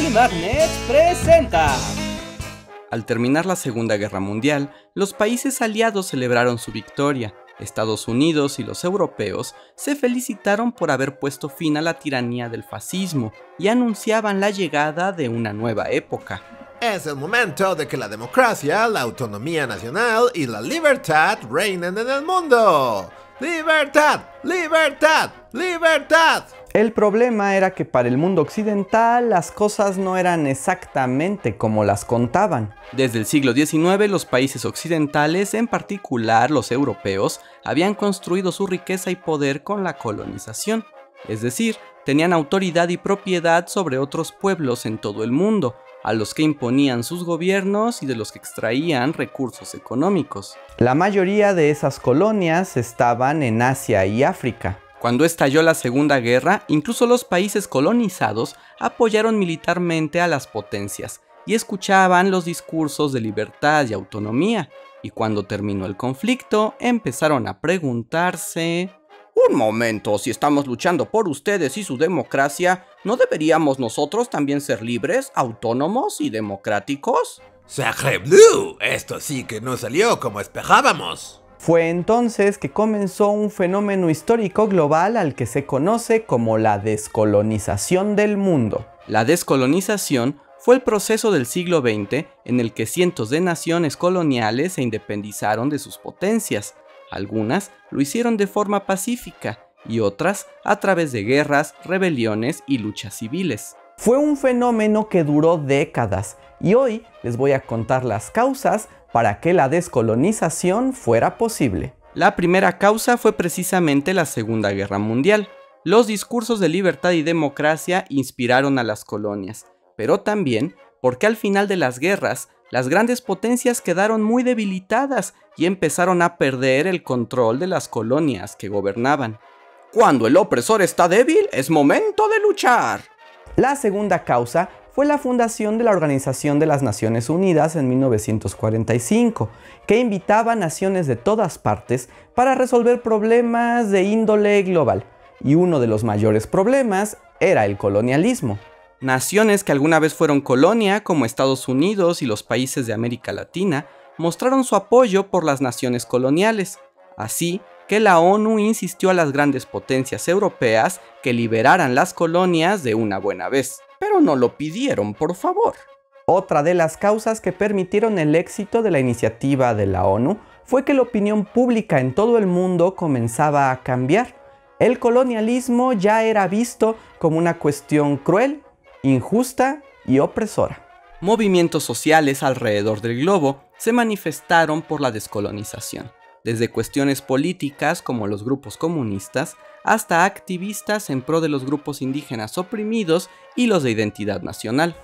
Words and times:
Publimagnet 0.00 0.70
presenta. 0.88 1.76
Al 2.90 3.04
terminar 3.04 3.44
la 3.44 3.54
Segunda 3.54 3.98
Guerra 3.98 4.18
Mundial, 4.18 4.72
los 4.94 5.12
países 5.12 5.60
aliados 5.60 6.06
celebraron 6.06 6.56
su 6.56 6.72
victoria. 6.72 7.34
Estados 7.58 8.08
Unidos 8.08 8.58
y 8.58 8.64
los 8.64 8.82
europeos 8.82 9.54
se 9.76 9.96
felicitaron 9.96 10.72
por 10.72 10.90
haber 10.90 11.18
puesto 11.18 11.50
fin 11.50 11.76
a 11.76 11.82
la 11.82 11.98
tiranía 11.98 12.48
del 12.48 12.64
fascismo 12.64 13.34
y 13.58 13.68
anunciaban 13.68 14.40
la 14.40 14.48
llegada 14.48 15.12
de 15.12 15.28
una 15.28 15.52
nueva 15.52 15.90
época. 15.90 16.42
Es 16.80 17.04
el 17.04 17.16
momento 17.16 17.74
de 17.74 17.86
que 17.86 17.98
la 17.98 18.08
democracia, 18.08 18.88
la 18.88 19.02
autonomía 19.02 19.66
nacional 19.66 20.30
y 20.32 20.46
la 20.46 20.62
libertad 20.62 21.40
reinen 21.50 21.98
en 21.98 22.08
el 22.08 22.24
mundo. 22.24 23.10
¡Libertad! 23.38 24.20
¡Libertad! 24.44 25.30
¡Libertad! 25.52 26.44
El 26.72 26.92
problema 26.92 27.56
era 27.56 27.72
que 27.72 27.84
para 27.84 28.06
el 28.06 28.16
mundo 28.16 28.42
occidental 28.42 29.28
las 29.28 29.50
cosas 29.50 29.98
no 29.98 30.16
eran 30.16 30.46
exactamente 30.46 31.56
como 31.56 31.82
las 31.82 32.04
contaban. 32.04 32.72
Desde 32.92 33.18
el 33.18 33.26
siglo 33.26 33.52
XIX 33.52 34.08
los 34.08 34.24
países 34.24 34.64
occidentales, 34.64 35.54
en 35.54 35.66
particular 35.66 36.52
los 36.52 36.70
europeos, 36.70 37.40
habían 37.64 37.94
construido 37.94 38.52
su 38.52 38.68
riqueza 38.68 39.10
y 39.10 39.16
poder 39.16 39.64
con 39.64 39.82
la 39.82 39.98
colonización. 39.98 40.84
Es 41.26 41.42
decir, 41.42 41.76
tenían 42.06 42.32
autoridad 42.32 42.88
y 42.88 42.98
propiedad 42.98 43.66
sobre 43.66 43.98
otros 43.98 44.30
pueblos 44.30 44.86
en 44.86 44.98
todo 44.98 45.24
el 45.24 45.32
mundo, 45.32 45.74
a 46.04 46.12
los 46.12 46.34
que 46.34 46.42
imponían 46.42 47.02
sus 47.02 47.24
gobiernos 47.24 48.00
y 48.04 48.06
de 48.06 48.14
los 48.14 48.30
que 48.30 48.38
extraían 48.38 49.12
recursos 49.12 49.74
económicos. 49.74 50.56
La 50.78 50.94
mayoría 50.94 51.52
de 51.52 51.70
esas 51.70 51.98
colonias 51.98 52.76
estaban 52.76 53.42
en 53.42 53.60
Asia 53.60 54.06
y 54.06 54.22
África. 54.22 54.78
Cuando 55.00 55.24
estalló 55.24 55.62
la 55.62 55.72
Segunda 55.72 56.20
Guerra, 56.20 56.64
incluso 56.68 57.06
los 57.06 57.24
países 57.24 57.66
colonizados 57.66 58.56
apoyaron 58.78 59.38
militarmente 59.38 60.20
a 60.20 60.28
las 60.28 60.46
potencias 60.46 61.22
y 61.46 61.54
escuchaban 61.54 62.30
los 62.30 62.44
discursos 62.44 63.10
de 63.14 63.22
libertad 63.22 63.86
y 63.88 63.94
autonomía, 63.94 64.68
y 65.02 65.08
cuando 65.08 65.46
terminó 65.46 65.86
el 65.86 65.96
conflicto 65.96 66.74
empezaron 66.78 67.48
a 67.48 67.60
preguntarse... 67.60 68.90
Un 69.48 69.56
momento, 69.56 70.18
si 70.18 70.28
estamos 70.28 70.66
luchando 70.66 71.10
por 71.10 71.28
ustedes 71.28 71.78
y 71.78 71.84
su 71.84 71.96
democracia, 71.96 72.84
¿no 73.02 73.16
deberíamos 73.16 73.78
nosotros 73.78 74.28
también 74.28 74.60
ser 74.60 74.82
libres, 74.82 75.32
autónomos 75.34 76.20
y 76.20 76.28
democráticos? 76.28 77.40
¡Sacre 77.64 78.18
bleu! 78.18 78.76
Esto 78.80 79.18
sí 79.18 79.44
que 79.44 79.62
no 79.62 79.78
salió 79.78 80.20
como 80.20 80.40
esperábamos. 80.40 81.40
Fue 81.60 81.90
entonces 81.90 82.56
que 82.56 82.70
comenzó 82.70 83.28
un 83.28 83.50
fenómeno 83.50 84.08
histórico 84.08 84.66
global 84.66 85.18
al 85.18 85.34
que 85.34 85.44
se 85.44 85.66
conoce 85.66 86.24
como 86.24 86.56
la 86.56 86.78
descolonización 86.78 88.16
del 88.16 88.38
mundo. 88.38 88.86
La 89.06 89.26
descolonización 89.26 90.40
fue 90.58 90.76
el 90.76 90.80
proceso 90.80 91.30
del 91.30 91.44
siglo 91.44 91.82
XX 91.82 92.24
en 92.46 92.60
el 92.60 92.72
que 92.72 92.86
cientos 92.86 93.28
de 93.28 93.42
naciones 93.42 93.98
coloniales 93.98 94.72
se 94.72 94.80
independizaron 94.80 95.68
de 95.68 95.78
sus 95.78 95.98
potencias. 95.98 96.76
Algunas 97.10 97.72
lo 97.90 98.00
hicieron 98.00 98.38
de 98.38 98.46
forma 98.46 98.86
pacífica 98.86 99.58
y 99.84 100.00
otras 100.00 100.46
a 100.64 100.80
través 100.80 101.12
de 101.12 101.24
guerras, 101.24 101.74
rebeliones 101.84 102.64
y 102.66 102.78
luchas 102.78 103.18
civiles. 103.18 103.76
Fue 103.98 104.16
un 104.16 104.38
fenómeno 104.38 105.10
que 105.10 105.24
duró 105.24 105.58
décadas 105.58 106.38
y 106.58 106.72
hoy 106.72 107.04
les 107.22 107.36
voy 107.36 107.52
a 107.52 107.60
contar 107.60 108.06
las 108.06 108.30
causas 108.30 108.88
para 109.12 109.40
que 109.40 109.52
la 109.52 109.68
descolonización 109.68 110.92
fuera 110.92 111.38
posible. 111.38 111.94
La 112.14 112.36
primera 112.36 112.78
causa 112.78 113.16
fue 113.16 113.32
precisamente 113.32 114.14
la 114.14 114.26
Segunda 114.26 114.70
Guerra 114.70 114.98
Mundial. 114.98 115.48
Los 115.84 116.06
discursos 116.06 116.60
de 116.60 116.68
libertad 116.68 117.12
y 117.12 117.22
democracia 117.22 118.04
inspiraron 118.08 118.78
a 118.78 118.84
las 118.84 119.04
colonias, 119.04 119.66
pero 119.96 120.20
también 120.20 120.74
porque 121.00 121.26
al 121.26 121.36
final 121.36 121.68
de 121.68 121.76
las 121.76 121.98
guerras, 121.98 122.48
las 122.70 122.88
grandes 122.88 123.20
potencias 123.20 123.80
quedaron 123.80 124.22
muy 124.22 124.42
debilitadas 124.42 125.34
y 125.56 125.66
empezaron 125.66 126.22
a 126.22 126.36
perder 126.36 126.86
el 126.86 127.02
control 127.02 127.58
de 127.58 127.66
las 127.66 127.88
colonias 127.88 128.56
que 128.56 128.68
gobernaban. 128.68 129.38
Cuando 129.92 130.26
el 130.26 130.36
opresor 130.36 130.82
está 130.82 131.08
débil, 131.08 131.48
es 131.52 131.70
momento 131.70 132.28
de 132.28 132.40
luchar. 132.40 133.02
La 133.56 133.74
segunda 133.74 134.24
causa 134.24 134.70
fue 134.92 135.06
la 135.06 135.18
fundación 135.18 135.78
de 135.78 135.84
la 135.84 135.92
Organización 135.92 136.58
de 136.58 136.66
las 136.66 136.82
Naciones 136.82 137.30
Unidas 137.30 137.76
en 137.76 137.88
1945, 137.88 139.48
que 139.86 140.00
invitaba 140.00 140.52
a 140.52 140.56
naciones 140.56 141.06
de 141.06 141.16
todas 141.16 141.58
partes 141.58 142.08
para 142.34 142.54
resolver 142.54 143.02
problemas 143.02 143.90
de 143.90 144.02
índole 144.02 144.62
global, 144.62 145.04
y 145.42 145.54
uno 145.54 145.80
de 145.80 145.86
los 145.86 146.04
mayores 146.04 146.46
problemas 146.46 147.18
era 147.38 147.66
el 147.66 147.76
colonialismo. 147.76 148.58
Naciones 149.00 149.64
que 149.64 149.72
alguna 149.72 149.98
vez 149.98 150.12
fueron 150.14 150.40
colonia, 150.40 151.04
como 151.04 151.24
Estados 151.24 151.68
Unidos 151.68 152.20
y 152.20 152.26
los 152.26 152.42
países 152.42 152.86
de 152.86 152.92
América 152.92 153.32
Latina, 153.32 153.86
mostraron 154.18 154.64
su 154.64 154.76
apoyo 154.76 155.28
por 155.28 155.44
las 155.44 155.60
naciones 155.60 156.04
coloniales, 156.04 156.78
así 157.16 157.62
que 157.88 158.00
la 158.00 158.18
ONU 158.18 158.58
insistió 158.58 159.10
a 159.10 159.14
las 159.14 159.32
grandes 159.32 159.66
potencias 159.66 160.28
europeas 160.28 161.00
que 161.22 161.32
liberaran 161.32 161.94
las 161.94 162.12
colonias 162.12 162.82
de 162.82 162.94
una 162.94 163.18
buena 163.18 163.48
vez 163.48 163.80
pero 164.00 164.20
no 164.20 164.34
lo 164.34 164.56
pidieron, 164.56 165.14
por 165.14 165.36
favor. 165.36 165.74
Otra 166.26 166.62
de 166.64 166.74
las 166.74 166.96
causas 166.96 167.40
que 167.40 167.52
permitieron 167.52 168.18
el 168.18 168.34
éxito 168.34 168.82
de 168.82 168.90
la 168.90 168.98
iniciativa 168.98 169.74
de 169.74 169.86
la 169.86 170.06
ONU 170.06 170.38
fue 170.64 170.84
que 170.84 170.94
la 170.94 171.02
opinión 171.02 171.44
pública 171.44 172.00
en 172.00 172.14
todo 172.14 172.38
el 172.38 172.46
mundo 172.46 172.96
comenzaba 172.96 173.70
a 173.70 173.82
cambiar. 173.82 174.34
El 174.78 174.98
colonialismo 174.98 175.92
ya 175.92 176.24
era 176.24 176.48
visto 176.48 176.96
como 177.18 177.36
una 177.36 177.58
cuestión 177.58 178.16
cruel, 178.16 178.62
injusta 179.02 179.82
y 180.06 180.20
opresora. 180.20 180.86
Movimientos 181.20 181.84
sociales 181.84 182.42
alrededor 182.42 183.02
del 183.02 183.20
globo 183.20 183.60
se 183.76 183.92
manifestaron 183.92 184.80
por 184.80 185.02
la 185.02 185.10
descolonización, 185.10 186.10
desde 186.44 186.70
cuestiones 186.70 187.22
políticas 187.22 188.02
como 188.02 188.26
los 188.26 188.44
grupos 188.44 188.76
comunistas 188.76 189.56
hasta 189.84 190.24
activistas 190.24 191.10
en 191.10 191.22
pro 191.22 191.40
de 191.40 191.48
los 191.48 191.64
grupos 191.64 192.02
indígenas 192.02 192.58
oprimidos 192.58 193.30
y 193.56 193.66
los 193.66 193.82
de 193.82 193.90
identidad 193.90 194.42
nacional. 194.42 194.96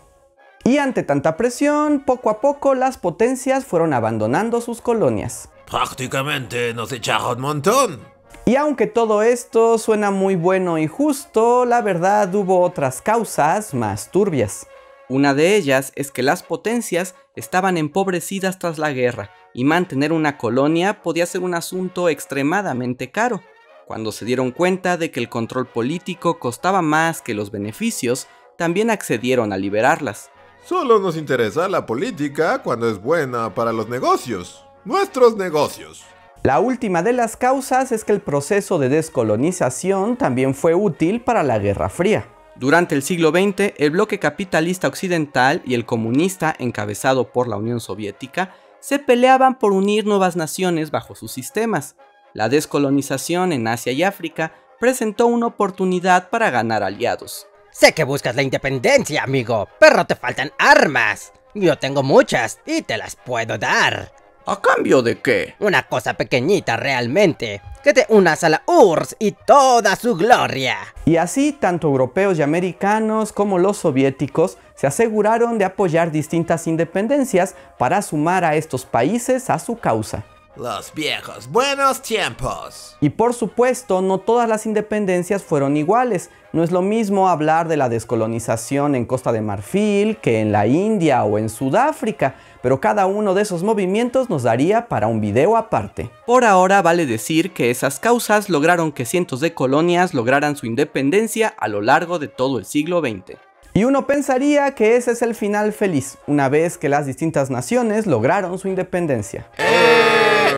Y 0.64 0.78
ante 0.78 1.02
tanta 1.02 1.36
presión, 1.36 2.00
poco 2.00 2.28
a 2.28 2.40
poco 2.40 2.74
las 2.74 2.98
potencias 2.98 3.64
fueron 3.64 3.92
abandonando 3.92 4.60
sus 4.60 4.80
colonias. 4.80 5.48
Prácticamente 5.70 6.74
nos 6.74 6.92
echaron 6.92 7.36
un 7.36 7.42
montón. 7.42 8.00
Y 8.44 8.56
aunque 8.56 8.86
todo 8.86 9.22
esto 9.22 9.78
suena 9.78 10.10
muy 10.10 10.36
bueno 10.36 10.78
y 10.78 10.86
justo, 10.86 11.64
la 11.64 11.82
verdad 11.82 12.32
hubo 12.34 12.60
otras 12.60 13.02
causas 13.02 13.74
más 13.74 14.10
turbias. 14.10 14.66
Una 15.08 15.34
de 15.34 15.54
ellas 15.54 15.92
es 15.94 16.10
que 16.10 16.24
las 16.24 16.42
potencias 16.42 17.14
estaban 17.36 17.76
empobrecidas 17.76 18.58
tras 18.58 18.78
la 18.78 18.90
guerra, 18.90 19.30
y 19.54 19.64
mantener 19.64 20.12
una 20.12 20.36
colonia 20.36 21.02
podía 21.02 21.26
ser 21.26 21.42
un 21.42 21.54
asunto 21.54 22.08
extremadamente 22.08 23.10
caro. 23.10 23.40
Cuando 23.86 24.10
se 24.10 24.24
dieron 24.24 24.50
cuenta 24.50 24.96
de 24.96 25.12
que 25.12 25.20
el 25.20 25.28
control 25.28 25.66
político 25.66 26.40
costaba 26.40 26.82
más 26.82 27.22
que 27.22 27.34
los 27.34 27.52
beneficios, 27.52 28.26
también 28.58 28.90
accedieron 28.90 29.52
a 29.52 29.58
liberarlas. 29.58 30.30
Solo 30.64 30.98
nos 30.98 31.16
interesa 31.16 31.68
la 31.68 31.86
política 31.86 32.62
cuando 32.64 32.90
es 32.90 33.00
buena 33.00 33.54
para 33.54 33.72
los 33.72 33.88
negocios, 33.88 34.64
nuestros 34.84 35.36
negocios. 35.36 36.04
La 36.42 36.58
última 36.58 37.04
de 37.04 37.12
las 37.12 37.36
causas 37.36 37.92
es 37.92 38.04
que 38.04 38.12
el 38.12 38.20
proceso 38.20 38.78
de 38.78 38.88
descolonización 38.88 40.16
también 40.16 40.54
fue 40.54 40.74
útil 40.74 41.20
para 41.20 41.44
la 41.44 41.60
Guerra 41.60 41.88
Fría. 41.88 42.28
Durante 42.58 42.94
el 42.94 43.02
siglo 43.02 43.30
XX, 43.30 43.74
el 43.76 43.90
bloque 43.90 44.18
capitalista 44.18 44.88
occidental 44.88 45.62
y 45.64 45.74
el 45.74 45.84
comunista 45.84 46.54
encabezado 46.58 47.32
por 47.32 47.48
la 47.48 47.56
Unión 47.56 47.80
Soviética 47.80 48.54
se 48.80 48.98
peleaban 48.98 49.58
por 49.58 49.72
unir 49.72 50.06
nuevas 50.06 50.36
naciones 50.36 50.90
bajo 50.90 51.14
sus 51.14 51.32
sistemas 51.32 51.96
la 52.36 52.50
descolonización 52.50 53.54
en 53.54 53.66
Asia 53.66 53.92
y 53.92 54.02
África 54.02 54.52
presentó 54.78 55.26
una 55.26 55.46
oportunidad 55.46 56.28
para 56.28 56.50
ganar 56.50 56.82
aliados. 56.82 57.46
Sé 57.70 57.92
que 57.94 58.04
buscas 58.04 58.36
la 58.36 58.42
independencia, 58.42 59.22
amigo, 59.22 59.68
pero 59.80 60.04
te 60.04 60.16
faltan 60.16 60.52
armas. 60.58 61.32
Yo 61.54 61.78
tengo 61.78 62.02
muchas 62.02 62.60
y 62.66 62.82
te 62.82 62.98
las 62.98 63.16
puedo 63.16 63.56
dar. 63.56 64.12
¿A 64.44 64.60
cambio 64.60 65.00
de 65.00 65.18
qué? 65.20 65.54
Una 65.60 65.84
cosa 65.84 66.12
pequeñita 66.12 66.76
realmente, 66.76 67.62
que 67.86 67.94
te 67.94 68.06
unas 68.08 68.42
a 68.42 68.48
la 68.48 68.64
URSS 68.66 69.14
y 69.20 69.30
toda 69.30 69.94
su 69.94 70.16
gloria. 70.16 70.76
Y 71.04 71.18
así, 71.18 71.52
tanto 71.52 71.86
europeos 71.86 72.36
y 72.36 72.42
americanos 72.42 73.32
como 73.32 73.58
los 73.58 73.76
soviéticos 73.76 74.58
se 74.74 74.88
aseguraron 74.88 75.56
de 75.56 75.66
apoyar 75.66 76.10
distintas 76.10 76.66
independencias 76.66 77.54
para 77.78 78.02
sumar 78.02 78.44
a 78.44 78.56
estos 78.56 78.84
países 78.84 79.50
a 79.50 79.60
su 79.60 79.78
causa. 79.78 80.24
Los 80.56 80.94
viejos 80.94 81.50
buenos 81.50 82.00
tiempos. 82.00 82.96
Y 83.02 83.10
por 83.10 83.34
supuesto, 83.34 84.00
no 84.00 84.16
todas 84.16 84.48
las 84.48 84.64
independencias 84.64 85.42
fueron 85.42 85.76
iguales. 85.76 86.30
No 86.54 86.64
es 86.64 86.70
lo 86.70 86.80
mismo 86.80 87.28
hablar 87.28 87.68
de 87.68 87.76
la 87.76 87.90
descolonización 87.90 88.94
en 88.94 89.04
Costa 89.04 89.32
de 89.32 89.42
Marfil 89.42 90.16
que 90.16 90.40
en 90.40 90.52
la 90.52 90.66
India 90.66 91.24
o 91.24 91.36
en 91.36 91.50
Sudáfrica, 91.50 92.36
pero 92.62 92.80
cada 92.80 93.04
uno 93.04 93.34
de 93.34 93.42
esos 93.42 93.62
movimientos 93.64 94.30
nos 94.30 94.44
daría 94.44 94.88
para 94.88 95.08
un 95.08 95.20
video 95.20 95.58
aparte. 95.58 96.08
Por 96.24 96.46
ahora 96.46 96.80
vale 96.80 97.04
decir 97.04 97.52
que 97.52 97.70
esas 97.70 98.00
causas 98.00 98.48
lograron 98.48 98.92
que 98.92 99.04
cientos 99.04 99.40
de 99.40 99.52
colonias 99.52 100.14
lograran 100.14 100.56
su 100.56 100.64
independencia 100.64 101.48
a 101.58 101.68
lo 101.68 101.82
largo 101.82 102.18
de 102.18 102.28
todo 102.28 102.58
el 102.58 102.64
siglo 102.64 103.00
XX. 103.00 103.36
Y 103.74 103.84
uno 103.84 104.06
pensaría 104.06 104.70
que 104.70 104.96
ese 104.96 105.10
es 105.10 105.20
el 105.20 105.34
final 105.34 105.74
feliz, 105.74 106.16
una 106.26 106.48
vez 106.48 106.78
que 106.78 106.88
las 106.88 107.04
distintas 107.04 107.50
naciones 107.50 108.06
lograron 108.06 108.58
su 108.58 108.68
independencia. 108.68 109.50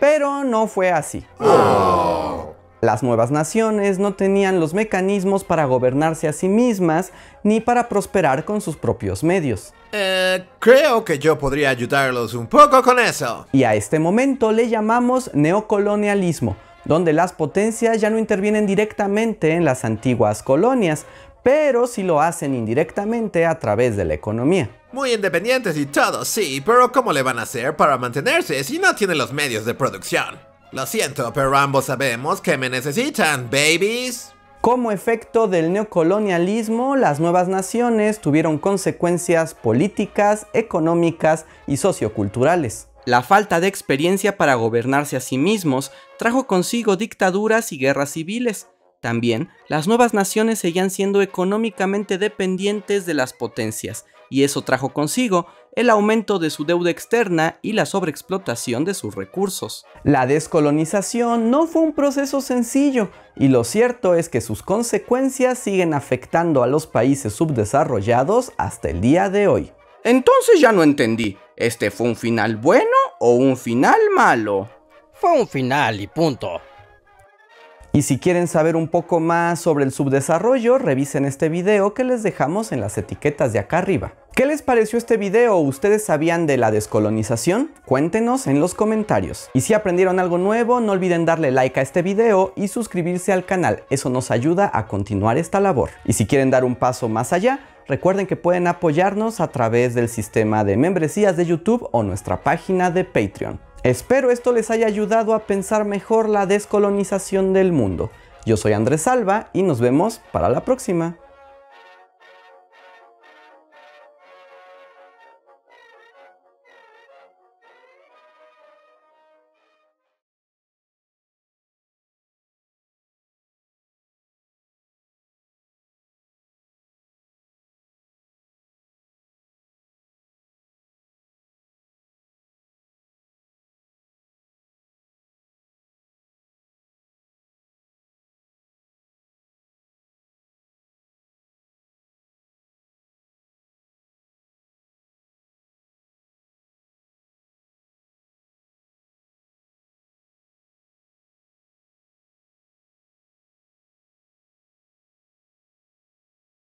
Pero 0.00 0.44
no 0.44 0.66
fue 0.66 0.90
así. 0.90 1.24
Las 2.80 3.02
nuevas 3.02 3.32
naciones 3.32 3.98
no 3.98 4.14
tenían 4.14 4.60
los 4.60 4.72
mecanismos 4.72 5.42
para 5.42 5.64
gobernarse 5.64 6.28
a 6.28 6.32
sí 6.32 6.48
mismas 6.48 7.12
ni 7.42 7.60
para 7.60 7.88
prosperar 7.88 8.44
con 8.44 8.60
sus 8.60 8.76
propios 8.76 9.24
medios. 9.24 9.74
Eh, 9.90 10.44
creo 10.60 11.04
que 11.04 11.18
yo 11.18 11.38
podría 11.38 11.70
ayudarlos 11.70 12.34
un 12.34 12.46
poco 12.46 12.80
con 12.82 13.00
eso. 13.00 13.46
Y 13.52 13.64
a 13.64 13.74
este 13.74 13.98
momento 13.98 14.52
le 14.52 14.68
llamamos 14.68 15.30
neocolonialismo, 15.34 16.56
donde 16.84 17.12
las 17.12 17.32
potencias 17.32 18.00
ya 18.00 18.10
no 18.10 18.18
intervienen 18.18 18.66
directamente 18.66 19.54
en 19.54 19.64
las 19.64 19.84
antiguas 19.84 20.44
colonias, 20.44 21.04
pero 21.48 21.86
sí 21.86 22.02
lo 22.02 22.20
hacen 22.20 22.54
indirectamente 22.54 23.46
a 23.46 23.58
través 23.58 23.96
de 23.96 24.04
la 24.04 24.12
economía. 24.12 24.68
Muy 24.92 25.14
independientes 25.14 25.78
y 25.78 25.86
todo, 25.86 26.26
sí, 26.26 26.62
pero 26.62 26.92
¿cómo 26.92 27.10
le 27.10 27.22
van 27.22 27.38
a 27.38 27.44
hacer 27.44 27.74
para 27.74 27.96
mantenerse 27.96 28.62
si 28.64 28.78
no 28.78 28.94
tienen 28.94 29.16
los 29.16 29.32
medios 29.32 29.64
de 29.64 29.72
producción? 29.72 30.38
Lo 30.72 30.84
siento, 30.84 31.32
pero 31.32 31.56
ambos 31.56 31.86
sabemos 31.86 32.42
que 32.42 32.58
me 32.58 32.68
necesitan, 32.68 33.48
babies. 33.50 34.34
Como 34.60 34.92
efecto 34.92 35.48
del 35.48 35.72
neocolonialismo, 35.72 36.96
las 36.96 37.18
nuevas 37.18 37.48
naciones 37.48 38.20
tuvieron 38.20 38.58
consecuencias 38.58 39.54
políticas, 39.54 40.48
económicas 40.52 41.46
y 41.66 41.78
socioculturales. 41.78 42.88
La 43.06 43.22
falta 43.22 43.58
de 43.58 43.68
experiencia 43.68 44.36
para 44.36 44.56
gobernarse 44.56 45.16
a 45.16 45.20
sí 45.20 45.38
mismos 45.38 45.92
trajo 46.18 46.46
consigo 46.46 46.96
dictaduras 46.96 47.72
y 47.72 47.78
guerras 47.78 48.10
civiles. 48.10 48.66
También, 49.00 49.48
las 49.68 49.86
nuevas 49.86 50.12
naciones 50.12 50.58
seguían 50.58 50.90
siendo 50.90 51.22
económicamente 51.22 52.18
dependientes 52.18 53.06
de 53.06 53.14
las 53.14 53.32
potencias, 53.32 54.06
y 54.30 54.42
eso 54.42 54.62
trajo 54.62 54.92
consigo 54.92 55.46
el 55.76 55.90
aumento 55.90 56.40
de 56.40 56.50
su 56.50 56.64
deuda 56.64 56.90
externa 56.90 57.60
y 57.62 57.72
la 57.72 57.86
sobreexplotación 57.86 58.84
de 58.84 58.94
sus 58.94 59.14
recursos. 59.14 59.86
La 60.02 60.26
descolonización 60.26 61.50
no 61.50 61.68
fue 61.68 61.82
un 61.82 61.92
proceso 61.92 62.40
sencillo, 62.40 63.10
y 63.36 63.48
lo 63.48 63.62
cierto 63.62 64.14
es 64.16 64.28
que 64.28 64.40
sus 64.40 64.64
consecuencias 64.64 65.58
siguen 65.58 65.94
afectando 65.94 66.64
a 66.64 66.66
los 66.66 66.88
países 66.88 67.32
subdesarrollados 67.34 68.52
hasta 68.56 68.88
el 68.90 69.00
día 69.00 69.30
de 69.30 69.46
hoy. 69.46 69.72
Entonces 70.02 70.60
ya 70.60 70.72
no 70.72 70.82
entendí, 70.82 71.36
¿este 71.56 71.92
fue 71.92 72.08
un 72.08 72.16
final 72.16 72.56
bueno 72.56 72.96
o 73.20 73.34
un 73.34 73.56
final 73.56 73.98
malo? 74.14 74.68
Fue 75.12 75.40
un 75.40 75.46
final 75.46 76.00
y 76.00 76.08
punto. 76.08 76.60
Y 77.92 78.02
si 78.02 78.18
quieren 78.18 78.48
saber 78.48 78.76
un 78.76 78.88
poco 78.88 79.18
más 79.18 79.60
sobre 79.60 79.84
el 79.84 79.92
subdesarrollo, 79.92 80.78
revisen 80.78 81.24
este 81.24 81.48
video 81.48 81.94
que 81.94 82.04
les 82.04 82.22
dejamos 82.22 82.70
en 82.72 82.80
las 82.80 82.98
etiquetas 82.98 83.52
de 83.52 83.58
acá 83.58 83.78
arriba. 83.78 84.12
¿Qué 84.34 84.46
les 84.46 84.62
pareció 84.62 84.98
este 84.98 85.16
video? 85.16 85.56
¿Ustedes 85.56 86.04
sabían 86.04 86.46
de 86.46 86.58
la 86.58 86.70
descolonización? 86.70 87.72
Cuéntenos 87.84 88.46
en 88.46 88.60
los 88.60 88.74
comentarios. 88.74 89.50
Y 89.52 89.62
si 89.62 89.74
aprendieron 89.74 90.20
algo 90.20 90.38
nuevo, 90.38 90.78
no 90.78 90.92
olviden 90.92 91.24
darle 91.24 91.50
like 91.50 91.80
a 91.80 91.82
este 91.82 92.02
video 92.02 92.52
y 92.54 92.68
suscribirse 92.68 93.32
al 93.32 93.44
canal, 93.44 93.82
eso 93.90 94.10
nos 94.10 94.30
ayuda 94.30 94.70
a 94.72 94.86
continuar 94.86 95.38
esta 95.38 95.58
labor. 95.58 95.90
Y 96.04 96.12
si 96.12 96.26
quieren 96.26 96.50
dar 96.50 96.64
un 96.64 96.76
paso 96.76 97.08
más 97.08 97.32
allá, 97.32 97.58
recuerden 97.88 98.28
que 98.28 98.36
pueden 98.36 98.68
apoyarnos 98.68 99.40
a 99.40 99.48
través 99.48 99.94
del 99.94 100.08
sistema 100.08 100.62
de 100.62 100.76
membresías 100.76 101.36
de 101.36 101.46
YouTube 101.46 101.88
o 101.90 102.04
nuestra 102.04 102.44
página 102.44 102.92
de 102.92 103.04
Patreon. 103.04 103.67
Espero 103.84 104.32
esto 104.32 104.52
les 104.52 104.70
haya 104.72 104.86
ayudado 104.88 105.34
a 105.34 105.46
pensar 105.46 105.84
mejor 105.84 106.28
la 106.28 106.46
descolonización 106.46 107.52
del 107.52 107.72
mundo. 107.72 108.10
Yo 108.44 108.56
soy 108.56 108.72
Andrés 108.72 109.02
Salva 109.02 109.50
y 109.52 109.62
nos 109.62 109.80
vemos 109.80 110.20
para 110.32 110.48
la 110.48 110.64
próxima. 110.64 111.16